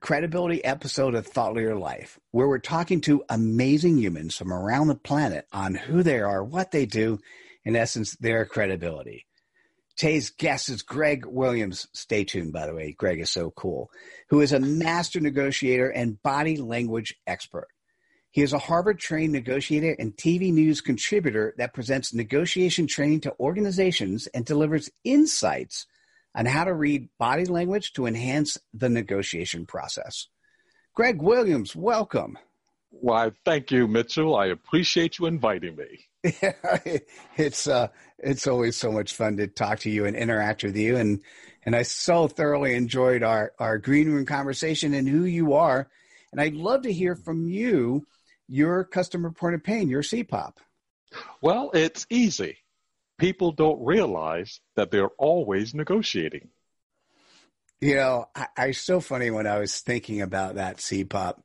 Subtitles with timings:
[0.00, 4.94] credibility episode of Thought Leader Life, where we're talking to amazing humans from around the
[4.94, 7.18] planet on who they are, what they do,
[7.64, 9.26] in essence, their credibility.
[9.96, 11.88] Today's guest is Greg Williams.
[11.92, 12.92] Stay tuned, by the way.
[12.92, 13.90] Greg is so cool,
[14.28, 17.68] who is a master negotiator and body language expert.
[18.30, 23.34] He is a Harvard trained negotiator and TV news contributor that presents negotiation training to
[23.40, 25.86] organizations and delivers insights
[26.38, 30.28] on how to read body language to enhance the negotiation process.
[30.94, 32.38] Greg Williams, welcome.
[32.90, 34.36] Why, thank you, Mitchell.
[34.36, 36.06] I appreciate you inviting me.
[37.36, 40.96] it's uh, it's always so much fun to talk to you and interact with you,
[40.96, 41.20] and
[41.64, 45.88] and I so thoroughly enjoyed our our green room conversation and who you are,
[46.32, 48.06] and I'd love to hear from you
[48.48, 50.54] your customer point of pain, your CPOP.
[51.42, 52.58] Well, it's easy
[53.18, 56.48] people don't realize that they're always negotiating.
[57.80, 61.40] You know, I, I so funny when I was thinking about that CPOP.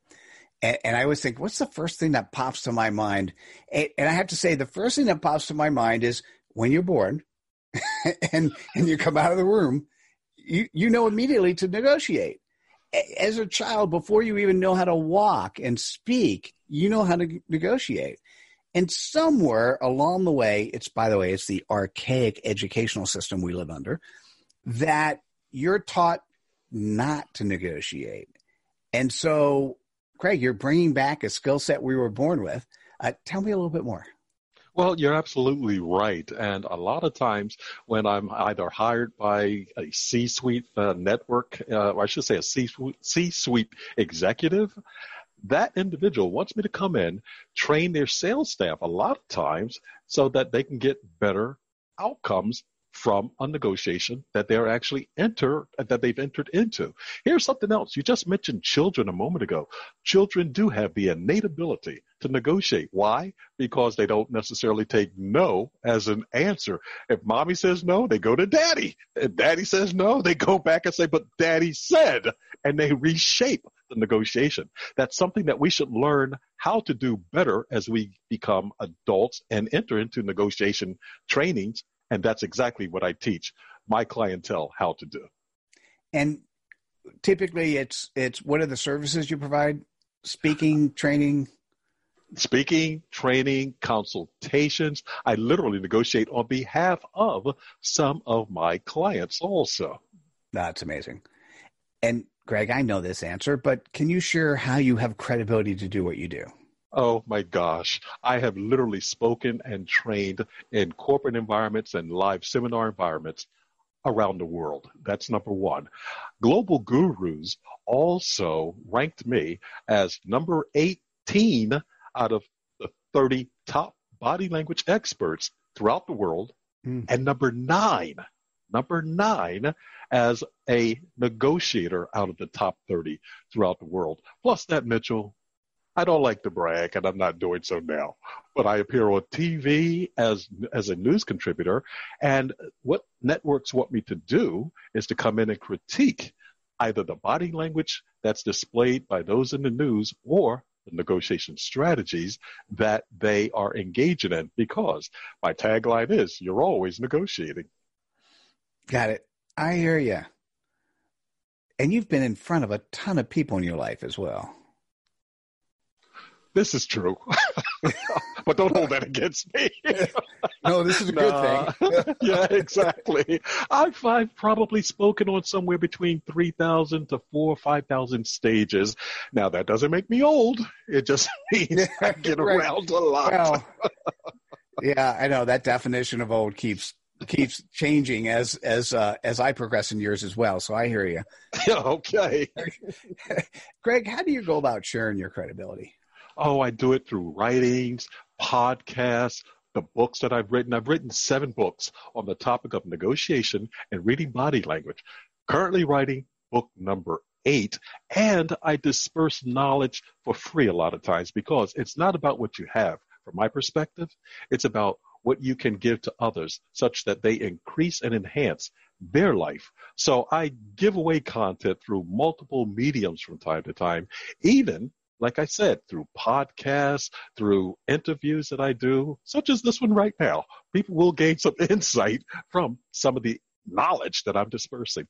[0.62, 3.34] And, and, I always think, what's the first thing that pops to my mind?
[3.70, 6.22] And, and I have to say, the first thing that pops to my mind is
[6.54, 7.22] when you're born
[8.32, 9.86] and, and you come out of the room,
[10.36, 12.40] you, you know immediately to negotiate.
[13.18, 17.16] As a child, before you even know how to walk and speak, you know how
[17.16, 18.18] to negotiate.
[18.74, 23.52] And somewhere along the way, it's by the way, it's the archaic educational system we
[23.52, 24.00] live under,
[24.66, 26.22] that you're taught
[26.72, 28.28] not to negotiate.
[28.92, 29.76] And so,
[30.18, 32.66] Greg, you're bringing back a skill set we were born with.
[32.98, 34.04] Uh, tell me a little bit more.
[34.74, 36.28] Well, you're absolutely right.
[36.32, 41.62] And a lot of times when I'm either hired by a C suite uh, network,
[41.70, 44.76] uh, or I should say a C suite executive,
[45.44, 47.20] that individual wants me to come in,
[47.56, 51.58] train their sales staff a lot of times so that they can get better
[51.98, 56.94] outcomes from a negotiation that they're actually enter that they've entered into.
[57.24, 57.96] Here's something else.
[57.96, 59.68] You just mentioned children a moment ago.
[60.04, 62.88] Children do have the innate ability to negotiate.
[62.92, 63.32] Why?
[63.58, 66.78] Because they don't necessarily take no as an answer.
[67.08, 68.96] If mommy says no, they go to daddy.
[69.16, 72.28] If daddy says no, they go back and say, but daddy said,
[72.62, 74.68] and they reshape the negotiation.
[74.96, 79.68] That's something that we should learn how to do better as we become adults and
[79.72, 83.52] enter into negotiation trainings and that's exactly what I teach
[83.88, 85.26] my clientele how to do.
[86.12, 86.40] And
[87.22, 89.80] typically it's it's what are the services you provide?
[90.22, 91.48] Speaking, training,
[92.36, 95.02] speaking, training, consultations.
[95.26, 100.00] I literally negotiate on behalf of some of my clients also.
[100.52, 101.22] That's amazing.
[102.00, 105.88] And Greg, I know this answer, but can you share how you have credibility to
[105.88, 106.44] do what you do?
[106.92, 108.00] Oh my gosh.
[108.22, 113.46] I have literally spoken and trained in corporate environments and live seminar environments
[114.04, 114.90] around the world.
[115.04, 115.88] That's number one.
[116.42, 119.58] Global Gurus also ranked me
[119.88, 121.82] as number 18
[122.16, 122.44] out of
[122.78, 126.52] the 30 top body language experts throughout the world,
[126.86, 127.04] mm.
[127.08, 128.16] and number nine,
[128.72, 129.74] number nine
[130.10, 133.20] as a negotiator out of the top 30
[133.52, 134.20] throughout the world.
[134.42, 135.34] Plus that, Mitchell,
[135.96, 138.16] I don't like to brag, and I'm not doing so now.
[138.56, 141.84] But I appear on TV as as a news contributor,
[142.20, 142.52] and
[142.82, 146.32] what networks want me to do is to come in and critique
[146.80, 152.38] either the body language that's displayed by those in the news or the negotiation strategies
[152.72, 154.50] that they are engaging in.
[154.56, 155.10] Because
[155.42, 157.68] my tagline is, "You're always negotiating."
[158.88, 159.26] Got it.
[159.56, 160.20] I hear you.
[161.78, 164.54] and you've been in front of a ton of people in your life as well.
[166.54, 167.16] This is true.
[168.46, 169.70] but don't hold that against me.
[170.64, 172.14] no, this is a good thing.
[172.22, 173.40] yeah, exactly.
[173.70, 178.94] I've, I've probably spoken on somewhere between 3,000 to 4 or 5,000 stages.
[179.32, 180.60] Now, that doesn't make me old.
[180.86, 182.56] It just means I get right.
[182.56, 183.32] around a lot.
[183.32, 183.66] Well,
[184.80, 186.94] yeah, I know that definition of old keeps
[187.26, 190.60] keeps changing as as uh, as I progress in years as well.
[190.60, 191.22] So I hear you.
[191.68, 192.48] Okay.
[193.82, 195.94] Greg, how do you go about sharing your credibility?
[196.36, 198.08] Oh, I do it through writings,
[198.40, 199.44] podcasts,
[199.74, 200.72] the books that I've written.
[200.72, 205.02] I've written seven books on the topic of negotiation and reading body language.
[205.48, 207.78] Currently writing book number eight,
[208.14, 212.58] and I disperse knowledge for free a lot of times because it's not about what
[212.58, 212.98] you have.
[213.24, 214.08] From my perspective,
[214.50, 219.34] it's about what you can give to others such that they increase and enhance their
[219.34, 219.70] life.
[219.96, 224.06] So I give away content through multiple mediums from time to time,
[224.42, 229.94] even like I said, through podcasts, through interviews that I do, such as this one
[229.94, 230.44] right now.
[230.74, 235.06] People will gain some insight from some of the knowledge that I'm dispersing.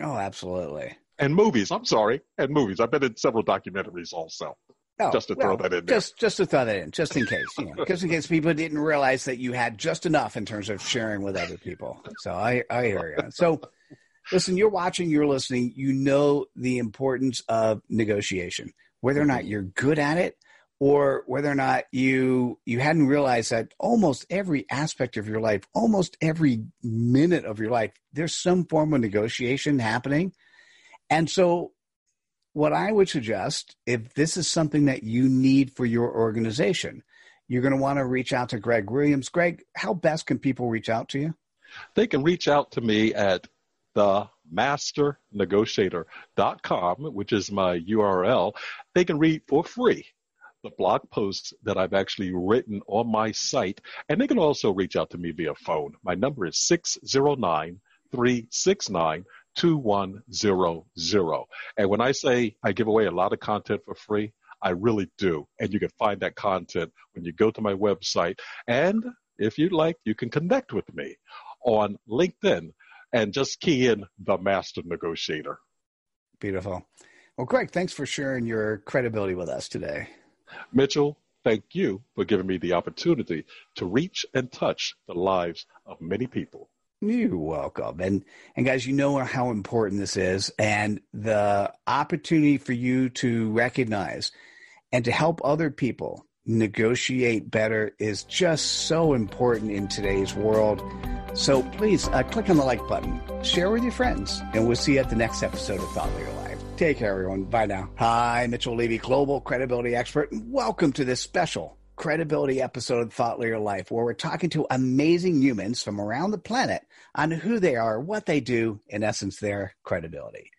[0.00, 0.96] Oh, absolutely.
[1.18, 1.70] And movies.
[1.70, 2.22] I'm sorry.
[2.38, 2.80] And movies.
[2.80, 4.56] I've been in several documentaries also.
[5.00, 5.96] Oh, just to well, throw that in there.
[5.96, 8.52] Just, just to throw that in, just in case, you know, just in case people
[8.54, 12.00] didn't realize that you had just enough in terms of sharing with other people.
[12.18, 13.30] So I, I hear you.
[13.30, 13.60] So
[14.30, 18.72] listen, you're watching, you're listening, you know the importance of negotiation
[19.02, 19.48] whether or not mm-hmm.
[19.48, 20.38] you're good at it
[20.80, 25.62] or whether or not you you hadn't realized that almost every aspect of your life
[25.74, 30.32] almost every minute of your life there's some form of negotiation happening
[31.10, 31.72] and so
[32.52, 37.02] what i would suggest if this is something that you need for your organization
[37.48, 40.68] you're going to want to reach out to greg williams greg how best can people
[40.68, 41.34] reach out to you
[41.94, 43.46] they can reach out to me at
[43.94, 48.52] the masternegotiator.com, which is my URL,
[48.94, 50.06] they can read for free
[50.62, 53.80] the blog posts that I've actually written on my site.
[54.08, 55.94] And they can also reach out to me via phone.
[56.04, 57.80] My number is 609
[58.12, 59.24] 369
[59.56, 61.44] 2100.
[61.76, 64.32] And when I say I give away a lot of content for free,
[64.62, 65.46] I really do.
[65.58, 68.38] And you can find that content when you go to my website.
[68.66, 69.04] And
[69.38, 71.16] if you'd like, you can connect with me
[71.64, 72.70] on LinkedIn
[73.12, 75.58] and just key in the master negotiator.
[76.40, 76.86] Beautiful.
[77.36, 80.08] Well, Greg, thanks for sharing your credibility with us today.
[80.72, 83.44] Mitchell, thank you for giving me the opportunity
[83.76, 86.68] to reach and touch the lives of many people.
[87.02, 88.00] You're welcome.
[88.00, 93.50] And and guys, you know how important this is and the opportunity for you to
[93.50, 94.30] recognize
[94.92, 100.80] and to help other people negotiate better is just so important in today's world.
[101.34, 104.94] So please uh, click on the like button, share with your friends, and we'll see
[104.94, 106.58] you at the next episode of Thought Leader Life.
[106.76, 107.44] Take care, everyone.
[107.44, 107.90] Bye now.
[107.96, 113.38] Hi, Mitchell Levy, global credibility expert, and welcome to this special credibility episode of Thought
[113.38, 116.82] Leader Life, where we're talking to amazing humans from around the planet
[117.14, 120.50] on who they are, what they do, in essence, their credibility.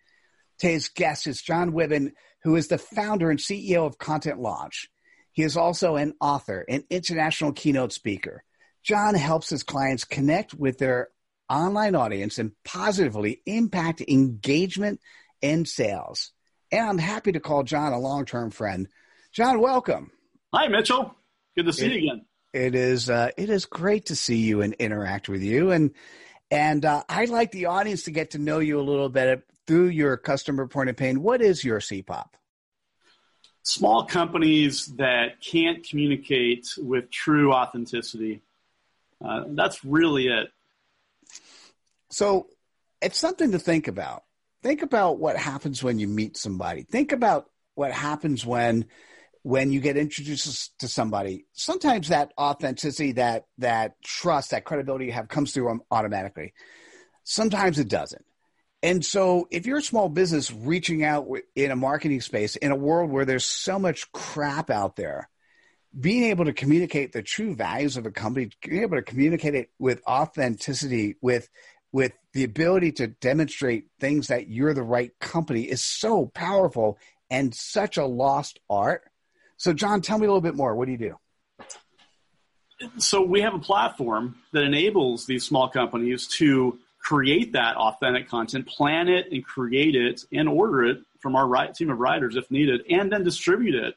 [0.60, 2.12] Today's guest is John Wuebben,
[2.44, 4.88] who is the founder and CEO of Content Launch.
[5.32, 8.44] He is also an author, and international keynote speaker
[8.84, 11.10] John helps his clients connect with their
[11.50, 15.00] online audience and positively impact engagement
[15.42, 16.32] and sales.
[16.72, 18.88] And I'm happy to call John a long term friend.
[19.32, 20.12] John, welcome.
[20.54, 21.16] Hi, Mitchell.
[21.56, 22.26] Good to see it, you again.
[22.54, 25.92] It is uh, it is great to see you and interact with you, and
[26.54, 29.88] and uh, I'd like the audience to get to know you a little bit through
[29.88, 31.24] your customer point of pain.
[31.24, 32.28] What is your CPOP?
[33.64, 38.42] Small companies that can't communicate with true authenticity
[39.24, 40.50] uh, that's really it.
[42.10, 42.48] So
[43.02, 44.24] it's something to think about.
[44.62, 46.84] Think about what happens when you meet somebody.
[46.84, 48.86] Think about what happens when
[49.44, 51.46] when you get introduced to somebody.
[51.54, 56.54] Sometimes that authenticity, that that trust, that credibility you have comes through automatically.
[57.24, 58.26] Sometimes it doesn't.
[58.82, 62.76] And so, if you're a small business reaching out in a marketing space in a
[62.76, 65.30] world where there's so much crap out there,
[65.98, 69.70] being able to communicate the true values of a company, being able to communicate it
[69.80, 71.50] with authenticity, with
[71.94, 76.98] with the ability to demonstrate things that you're the right company is so powerful
[77.30, 79.04] and such a lost art.
[79.58, 80.76] So, John, tell me a little bit more.
[80.76, 81.18] What do you do?
[82.98, 88.66] So, we have a platform that enables these small companies to create that authentic content,
[88.68, 92.82] plan it and create it and order it from our team of writers if needed,
[92.90, 93.96] and then distribute it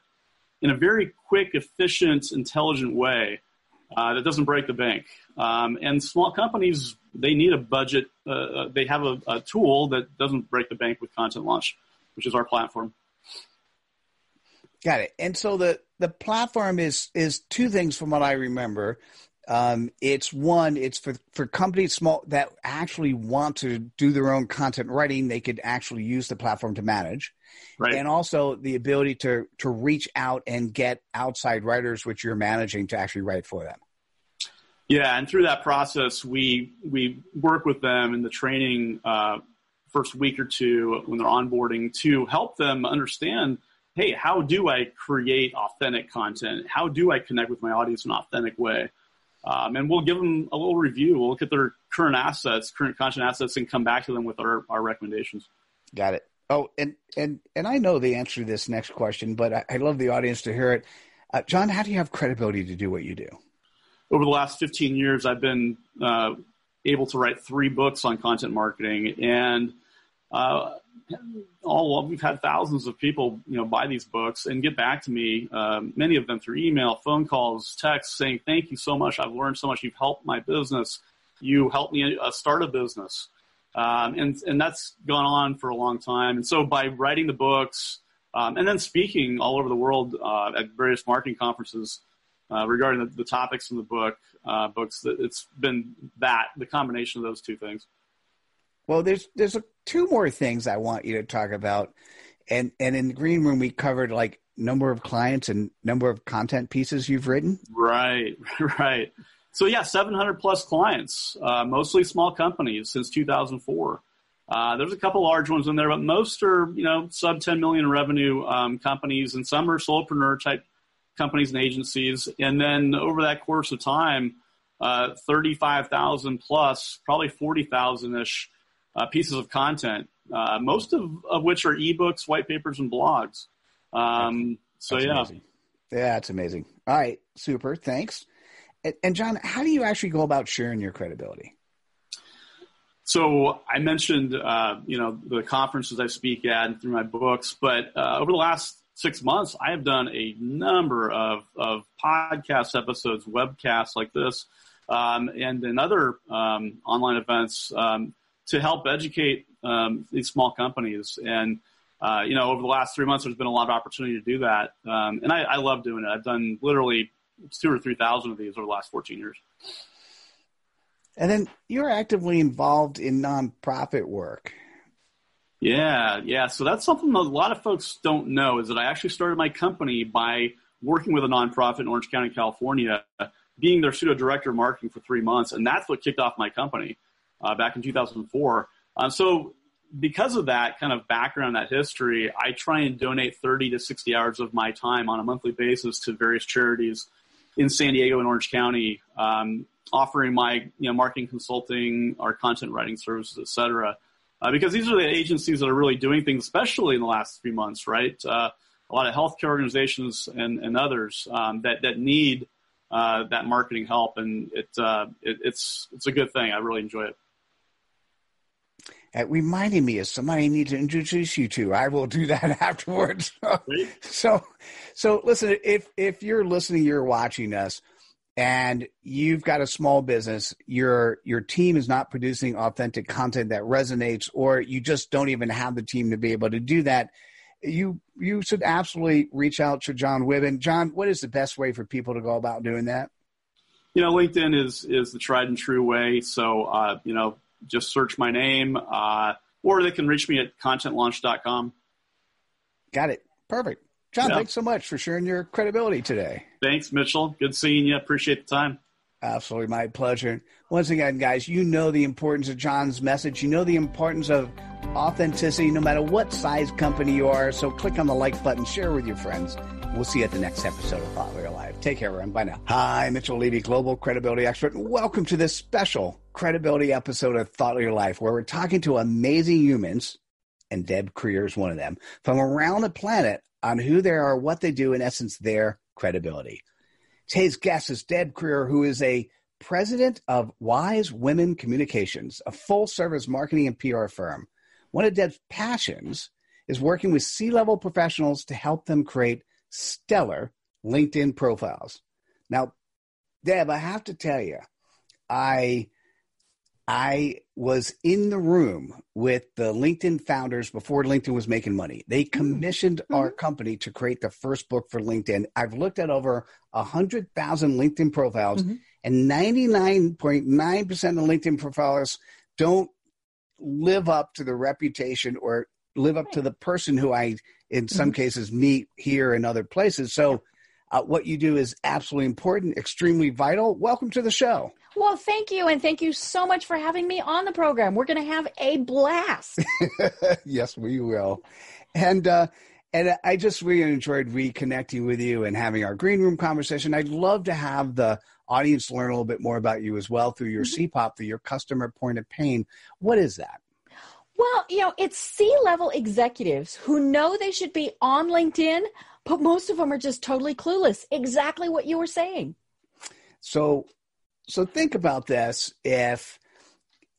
[0.63, 3.41] in a very quick, efficient, intelligent way
[3.97, 5.07] uh, that doesn't break the bank.
[5.37, 9.89] Um, and small companies, they need a budget uh, uh, they have a, a, tool
[9.89, 11.77] that doesn't break the bank with content launch,
[12.17, 12.93] which is our platform.
[14.87, 15.15] Got it.
[15.19, 19.01] And so the the platform is is two things from what I remember.
[19.49, 24.47] Um, it's one, it's for, for companies small that actually want to do their own
[24.47, 25.27] content writing.
[25.27, 27.35] They could actually use the platform to manage,
[27.81, 27.95] right.
[27.95, 32.87] and also the ability to to reach out and get outside writers, which you're managing,
[32.89, 33.79] to actually write for them.
[34.87, 39.39] Yeah, and through that process, we we work with them in the training uh,
[39.89, 43.59] first week or two when they're onboarding to help them understand
[43.97, 46.67] hey, how do I create authentic content?
[46.69, 48.91] How do I connect with my audience in an authentic way?
[49.43, 51.19] Um, and we'll give them a little review.
[51.19, 54.39] We'll look at their current assets, current content assets, and come back to them with
[54.39, 55.49] our, our recommendations.
[55.95, 56.25] Got it.
[56.49, 59.77] Oh, and and and I know the answer to this next question, but I, I
[59.79, 60.85] love the audience to hear it.
[61.33, 63.29] Uh, John, how do you have credibility to do what you do?
[64.13, 66.35] Over the last 15 years, I've been uh,
[66.85, 69.73] able to write three books on content marketing, and
[70.31, 70.75] uh,
[71.63, 75.11] all we've had thousands of people you know buy these books and get back to
[75.11, 79.19] me um, many of them through email phone calls texts saying thank you so much.
[79.19, 79.83] I've learned so much.
[79.83, 81.01] You've helped my business.
[81.41, 83.29] You helped me uh, start a business.
[83.75, 86.37] Um, and and that's gone on for a long time.
[86.37, 88.01] And so by writing the books
[88.33, 92.01] um, and then speaking all over the world uh, at various marketing conferences
[92.51, 97.21] uh, regarding the, the, topics in the book uh, books it's been that the combination
[97.21, 97.87] of those two things
[98.87, 101.93] well, there's there's a, two more things I want you to talk about,
[102.49, 106.25] and and in the green room we covered like number of clients and number of
[106.25, 107.59] content pieces you've written.
[107.71, 108.37] Right,
[108.79, 109.13] right.
[109.53, 114.03] So yeah, 700 plus clients, uh, mostly small companies since 2004.
[114.49, 117.61] Uh, there's a couple large ones in there, but most are you know sub 10
[117.61, 120.65] million revenue um, companies, and some are solopreneur type
[121.17, 122.29] companies and agencies.
[122.39, 124.37] And then over that course of time,
[124.81, 128.51] uh, 35,000 plus, probably 40,000 ish
[128.97, 133.47] uh, pieces of content, uh, most of, of which are ebooks, white papers, and blogs.
[133.93, 135.41] Um, so that's yeah, amazing.
[135.93, 136.65] yeah, that's amazing.
[136.87, 138.27] All right, super, thanks.
[138.83, 141.55] And, and John, how do you actually go about sharing your credibility?
[143.05, 147.57] So I mentioned, uh, you know, the conferences I speak at and through my books,
[147.61, 152.77] but uh, over the last six months, I have done a number of, of podcast
[152.77, 154.47] episodes, webcasts like this,
[154.89, 157.73] um, and in other um, online events.
[157.77, 158.15] Um,
[158.47, 161.19] to help educate um, these small companies.
[161.25, 161.59] And
[162.01, 164.25] uh, you know, over the last three months, there's been a lot of opportunity to
[164.25, 166.09] do that, um, and I, I, love doing it.
[166.09, 167.11] I've done literally
[167.51, 169.37] two or three thousand of these over the last 14 years.
[171.17, 174.53] And then you're actively involved in nonprofit work.
[175.59, 176.49] Yeah, yeah.
[176.49, 179.37] So that's something that a lot of folks don't know is that I actually started
[179.37, 183.05] my company by working with a nonprofit in Orange County, California,
[183.59, 186.51] being their pseudo director of marketing for three months, and that's what kicked off my
[186.51, 186.99] company
[187.41, 188.69] uh, back in 2004.
[188.97, 189.55] Um, so
[189.99, 194.15] because of that kind of background, that history, I try and donate 30 to 60
[194.15, 197.07] hours of my time on a monthly basis to various charities
[197.57, 202.73] in San Diego and Orange County, um, offering my you know marketing consulting, our content
[202.73, 203.97] writing services, et cetera.
[204.43, 207.41] Uh, because these are the agencies that are really doing things, especially in the last
[207.41, 208.23] few months, right?
[208.25, 208.51] Uh,
[208.91, 212.47] a lot of healthcare organizations and, and others um, that that need
[212.91, 216.53] uh, that marketing help, and it, uh, it, it's it's a good thing.
[216.53, 217.17] I really enjoy it.
[219.15, 221.73] It reminded me of somebody I need to introduce you to.
[221.73, 223.33] I will do that afterwards.
[224.03, 224.45] so,
[224.95, 227.81] so listen, if, if you're listening, you're watching us
[228.37, 233.63] and you've got a small business, your, your team is not producing authentic content that
[233.63, 237.11] resonates, or you just don't even have the team to be able to do that.
[237.63, 240.59] You, you should absolutely reach out to John Wuebben.
[240.59, 243.11] John, what is the best way for people to go about doing that?
[243.95, 246.21] You know, LinkedIn is, is the tried and true way.
[246.21, 250.59] So, uh, you know, just search my name, uh, or they can reach me at
[250.59, 251.73] contentlaunch.com.
[252.93, 253.23] Got it.
[253.49, 253.85] Perfect.
[254.13, 254.37] John, yeah.
[254.37, 256.45] thanks so much for sharing your credibility today.
[256.63, 257.37] Thanks, Mitchell.
[257.39, 257.97] Good seeing you.
[257.97, 258.79] Appreciate the time.
[259.23, 260.43] Absolutely, my pleasure.
[260.71, 263.43] Once again, guys, you know the importance of John's message.
[263.43, 264.51] You know the importance of
[264.95, 267.51] authenticity no matter what size company you are.
[267.53, 269.57] So click on the like button, share with your friends.
[269.95, 271.81] We'll see you at the next episode of Thought Leader Life.
[271.81, 272.31] Take care, everyone.
[272.31, 272.61] Bye now.
[272.67, 277.77] Hi, Mitchell Levy, Global Credibility Expert, and welcome to this special credibility episode of Thought
[277.77, 280.19] Leader Life, where we're talking to amazing humans,
[280.71, 284.37] and Deb Krier is one of them, from around the planet on who they are,
[284.37, 286.61] what they do, in essence, their credibility.
[287.27, 292.87] Today's guest is Deb Krier, who is a president of Wise Women Communications, a full
[292.87, 294.47] service marketing and PR firm.
[294.91, 296.29] One of Deb's passions
[296.69, 300.53] is working with C level professionals to help them create stellar
[300.85, 302.03] LinkedIn profiles.
[302.51, 302.75] Now,
[303.43, 304.59] Deb, I have to tell you,
[305.31, 305.89] I
[306.89, 312.05] I was in the room with the LinkedIn founders before LinkedIn was making money.
[312.07, 313.15] They commissioned mm-hmm.
[313.15, 315.47] our company to create the first book for LinkedIn.
[315.57, 318.75] I've looked at over 100,000 LinkedIn profiles, mm-hmm.
[319.03, 322.19] and 99.9% of LinkedIn profiles
[322.57, 322.91] don't
[323.59, 325.67] live up to the reputation or
[325.97, 326.35] live up right.
[326.35, 327.37] to the person who I,
[327.69, 328.23] in some mm-hmm.
[328.23, 330.15] cases, meet here and other places.
[330.15, 330.43] So,
[330.97, 333.75] uh, what you do is absolutely important, extremely vital.
[333.75, 334.73] Welcome to the show.
[334.97, 335.69] Well, thank you.
[335.69, 337.95] And thank you so much for having me on the program.
[337.95, 339.59] We're going to have a blast.
[340.47, 341.43] yes, we will.
[341.95, 342.47] And, uh,
[342.95, 346.95] and I just really enjoyed reconnecting with you and having our green room conversation.
[346.95, 350.31] I'd love to have the audience learn a little bit more about you as well
[350.31, 350.85] through your mm-hmm.
[350.85, 352.65] CPOP, through your customer point of pain.
[353.01, 353.61] What is that?
[354.39, 358.83] Well, you know, it's C level executives who know they should be on LinkedIn,
[359.27, 361.05] but most of them are just totally clueless.
[361.11, 362.55] Exactly what you were saying.
[363.41, 363.87] So,
[364.49, 366.39] so think about this if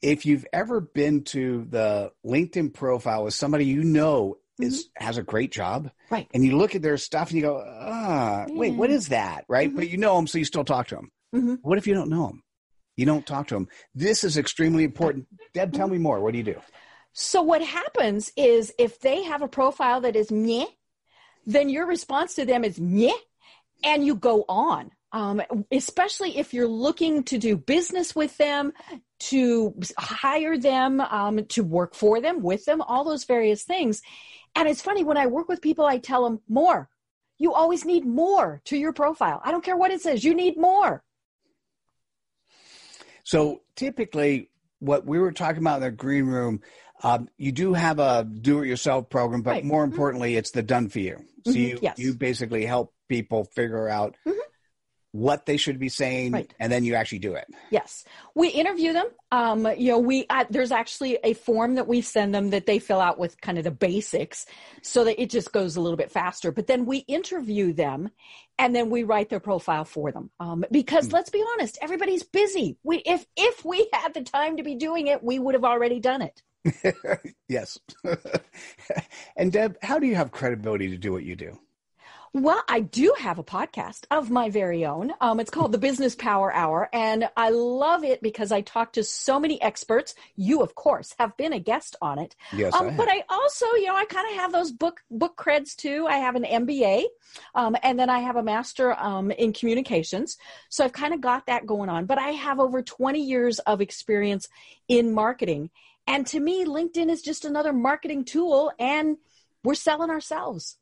[0.02, 5.06] if you've ever been to the LinkedIn profile with somebody you know is mm-hmm.
[5.06, 6.28] has a great job, right?
[6.34, 8.56] And you look at their stuff and you go, ah, yeah.
[8.56, 9.68] wait, what is that, right?
[9.68, 9.78] Mm-hmm.
[9.78, 11.12] But you know them, so you still talk to them.
[11.36, 11.56] Mm-hmm.
[11.62, 12.44] What if you don't know them?
[12.96, 13.68] You don't talk to them.
[13.94, 15.28] This is extremely important.
[15.54, 16.20] Deb, tell me more.
[16.20, 16.60] What do you do?
[17.14, 20.66] So what happens is if they have a profile that is meh,
[21.48, 23.12] then your response to them is yeah,
[23.84, 28.74] and you go on um, especially if you're looking to do business with them,
[29.20, 34.02] to hire them, um, to work for them, with them, all those various things.
[34.56, 36.90] And it's funny when I work with people, I tell them more.
[37.38, 39.42] You always need more to your profile.
[39.44, 41.04] I don't care what it says, you need more.
[43.24, 44.50] So typically,
[44.80, 46.62] what we were talking about in the green room,
[47.04, 49.66] um, you do have a do-it-yourself program, but right.
[49.66, 49.92] more mm-hmm.
[49.92, 50.40] importantly, mm-hmm.
[50.40, 51.18] it's the done for you.
[51.46, 51.60] So mm-hmm.
[51.60, 52.00] you yes.
[52.00, 54.38] you basically help people figure out mm-hmm
[55.18, 56.54] what they should be saying right.
[56.60, 58.04] and then you actually do it yes
[58.36, 62.36] we interview them um, you know we uh, there's actually a form that we send
[62.36, 64.46] them that they fill out with kind of the basics
[64.84, 68.10] so that it just goes a little bit faster but then we interview them
[68.60, 71.14] and then we write their profile for them um, because mm.
[71.14, 75.08] let's be honest everybody's busy we if if we had the time to be doing
[75.08, 76.44] it we would have already done it
[77.48, 77.80] yes
[79.38, 81.58] and deb how do you have credibility to do what you do
[82.34, 85.14] well, I do have a podcast of my very own.
[85.22, 89.04] Um, it's called the Business Power Hour, and I love it because I talk to
[89.04, 90.14] so many experts.
[90.36, 92.36] You, of course, have been a guest on it.
[92.54, 95.36] Yes, um, I but I also, you know, I kind of have those book book
[95.38, 96.06] creds too.
[96.08, 97.06] I have an MBA,
[97.56, 100.38] um, and then I have a master um, in communications.
[100.70, 102.06] So I've kind of got that going on.
[102.06, 104.48] But I have over twenty years of experience
[104.88, 105.70] in marketing,
[106.08, 109.18] and to me, LinkedIn is just another marketing tool, and
[109.64, 110.78] we're selling ourselves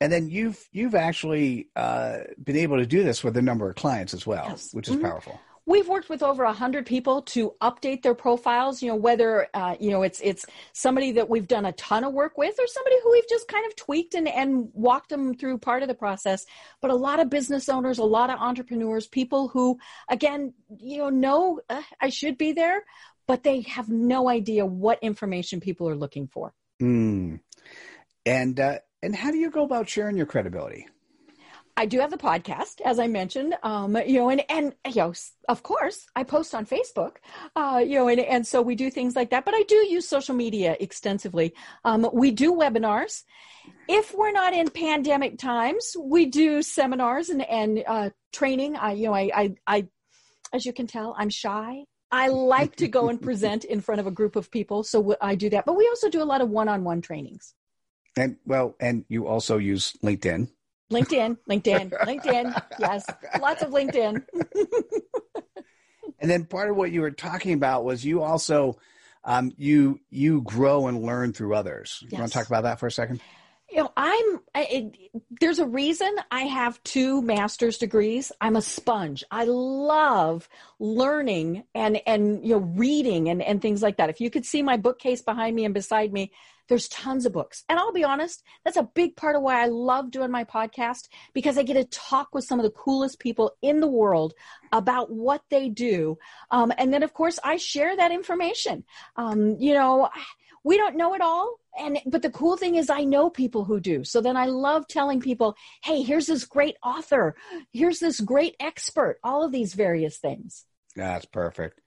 [0.00, 3.76] and then you've you've actually uh, been able to do this with a number of
[3.76, 4.72] clients as well, yes.
[4.72, 5.06] which is mm-hmm.
[5.06, 5.40] powerful.
[5.68, 8.82] We've worked with over a hundred people to update their profiles.
[8.82, 12.12] You know, whether uh, you know it's it's somebody that we've done a ton of
[12.12, 15.58] work with, or somebody who we've just kind of tweaked and and walked them through
[15.58, 16.46] part of the process.
[16.80, 19.78] But a lot of business owners, a lot of entrepreneurs, people who,
[20.08, 22.84] again, you know, know uh, I should be there,
[23.26, 26.52] but they have no idea what information people are looking for.
[26.82, 27.40] Mm.
[28.24, 30.86] And uh, and how do you go about sharing your credibility?
[31.78, 35.12] I do have the podcast, as I mentioned, um, you know, and, and, you know,
[35.46, 37.16] of course I post on Facebook,
[37.54, 40.08] uh, you know, and, and so we do things like that, but I do use
[40.08, 41.52] social media extensively.
[41.84, 43.24] Um, we do webinars.
[43.88, 48.76] If we're not in pandemic times, we do seminars and, and, uh, training.
[48.76, 49.88] I, you know, I, I, I,
[50.54, 51.84] as you can tell, I'm shy.
[52.10, 54.84] I like to go and present in front of a group of people.
[54.84, 57.54] So I do that, but we also do a lot of one-on-one trainings.
[58.16, 60.48] And well, and you also use LinkedIn.
[60.90, 62.62] LinkedIn, LinkedIn, LinkedIn.
[62.78, 63.04] Yes,
[63.40, 64.24] lots of LinkedIn.
[66.20, 68.78] and then part of what you were talking about was you also
[69.24, 71.98] um, you you grow and learn through others.
[72.02, 72.12] Yes.
[72.12, 73.20] You want to talk about that for a second?
[73.70, 74.40] You know, I'm.
[74.54, 74.96] It,
[75.40, 78.30] there's a reason I have two master's degrees.
[78.40, 79.24] I'm a sponge.
[79.30, 80.48] I love
[80.78, 84.10] learning and and you know reading and and things like that.
[84.10, 86.30] If you could see my bookcase behind me and beside me,
[86.68, 87.64] there's tons of books.
[87.68, 91.08] And I'll be honest, that's a big part of why I love doing my podcast
[91.32, 94.34] because I get to talk with some of the coolest people in the world
[94.72, 96.18] about what they do.
[96.50, 98.84] Um, and then, of course, I share that information.
[99.16, 100.08] Um, you know,
[100.66, 103.78] we don't know it all and but the cool thing is i know people who
[103.78, 107.36] do so then i love telling people hey here's this great author
[107.72, 110.64] here's this great expert all of these various things
[110.96, 111.80] that's perfect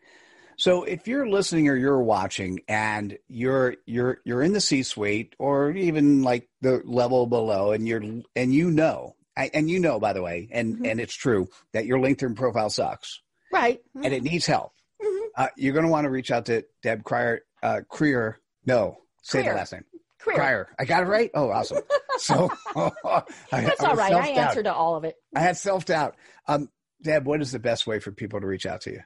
[0.60, 5.72] so if you're listening or you're watching and you're you're you're in the C-suite or
[5.72, 8.04] even like the level below and you're
[8.36, 10.86] and you know and you know by the way and mm-hmm.
[10.86, 13.22] and it's true that your LinkedIn profile sucks.
[13.54, 13.80] Right.
[13.96, 14.04] Mm-hmm.
[14.04, 14.74] And it needs help.
[15.02, 15.28] Mm-hmm.
[15.38, 17.40] Uh, you're going to want to reach out to Deb Crier.
[17.64, 18.38] Uh, Crier.
[18.70, 19.54] No, say Crier.
[19.54, 19.84] the last name.
[20.20, 20.36] Crier.
[20.38, 20.68] Crier.
[20.78, 21.32] I got it right.
[21.34, 21.80] Oh, awesome.
[22.20, 24.12] So I, That's all right.
[24.12, 25.16] I answered to all of it.
[25.34, 26.18] I had self doubt.
[26.50, 26.70] Um,
[27.02, 29.00] Deb, what is the best way for people to reach out to you?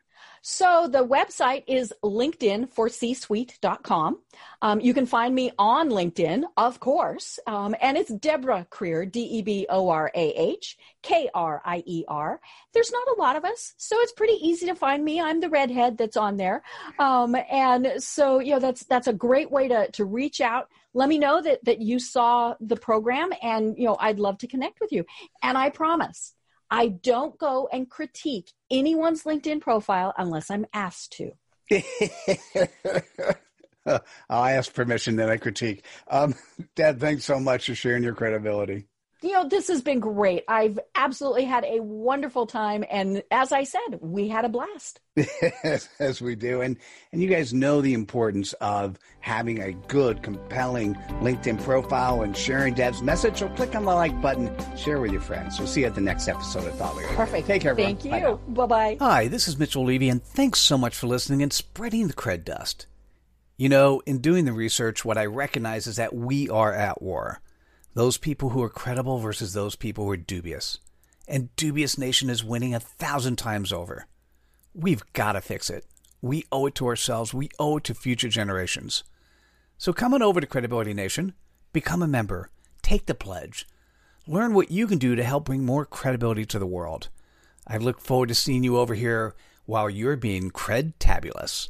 [0.45, 4.19] So the website is LinkedIn for C-suite.com.
[4.61, 7.39] Um, you can find me on LinkedIn, of course.
[7.47, 12.41] Um, and it's Deborah Krier, D-E-B-O-R-A-H, K-R-I-E-R.
[12.73, 15.21] There's not a lot of us, so it's pretty easy to find me.
[15.21, 16.61] I'm the redhead that's on there.
[16.99, 20.67] Um, and so, you know, that's, that's a great way to, to reach out.
[20.93, 24.47] Let me know that, that you saw the program and, you know, I'd love to
[24.47, 25.05] connect with you.
[25.41, 26.33] And I promise
[26.73, 31.33] I don't go and critique anyone's LinkedIn profile unless I'm asked to.
[34.27, 35.85] I ask permission, then I critique.
[36.07, 36.33] Um,
[36.75, 38.87] Deb, thanks so much for sharing your credibility.
[39.23, 40.43] You know, this has been great.
[40.49, 42.83] I've absolutely had a wonderful time.
[42.91, 44.99] And as I said, we had a blast.
[45.99, 46.59] as we do.
[46.59, 46.75] And
[47.13, 52.73] and you guys know the importance of having a good, compelling LinkedIn profile and sharing
[52.73, 53.37] Deb's message.
[53.39, 55.57] So click on the like button, share with your friends.
[55.57, 57.07] We'll see you at the next episode of Thought Leader.
[57.15, 57.47] Perfect.
[57.47, 57.95] Take care, everyone.
[57.95, 58.39] Thank Bye you.
[58.49, 58.97] Bye bye.
[58.99, 62.43] Hi, this is Mitchell Levy, and thanks so much for listening and spreading the cred
[62.43, 62.87] dust.
[63.55, 67.39] You know, in doing the research, what I recognize is that we are at war.
[67.95, 70.79] Those people who are credible versus those people who are dubious.
[71.27, 74.07] And Dubious Nation is winning a thousand times over.
[74.73, 75.85] We've got to fix it.
[76.21, 77.33] We owe it to ourselves.
[77.33, 79.03] We owe it to future generations.
[79.77, 81.33] So come on over to Credibility Nation,
[81.71, 82.49] become a member,
[82.81, 83.67] take the pledge,
[84.27, 87.09] learn what you can do to help bring more credibility to the world.
[87.67, 91.69] I look forward to seeing you over here while you're being cred-tabulous.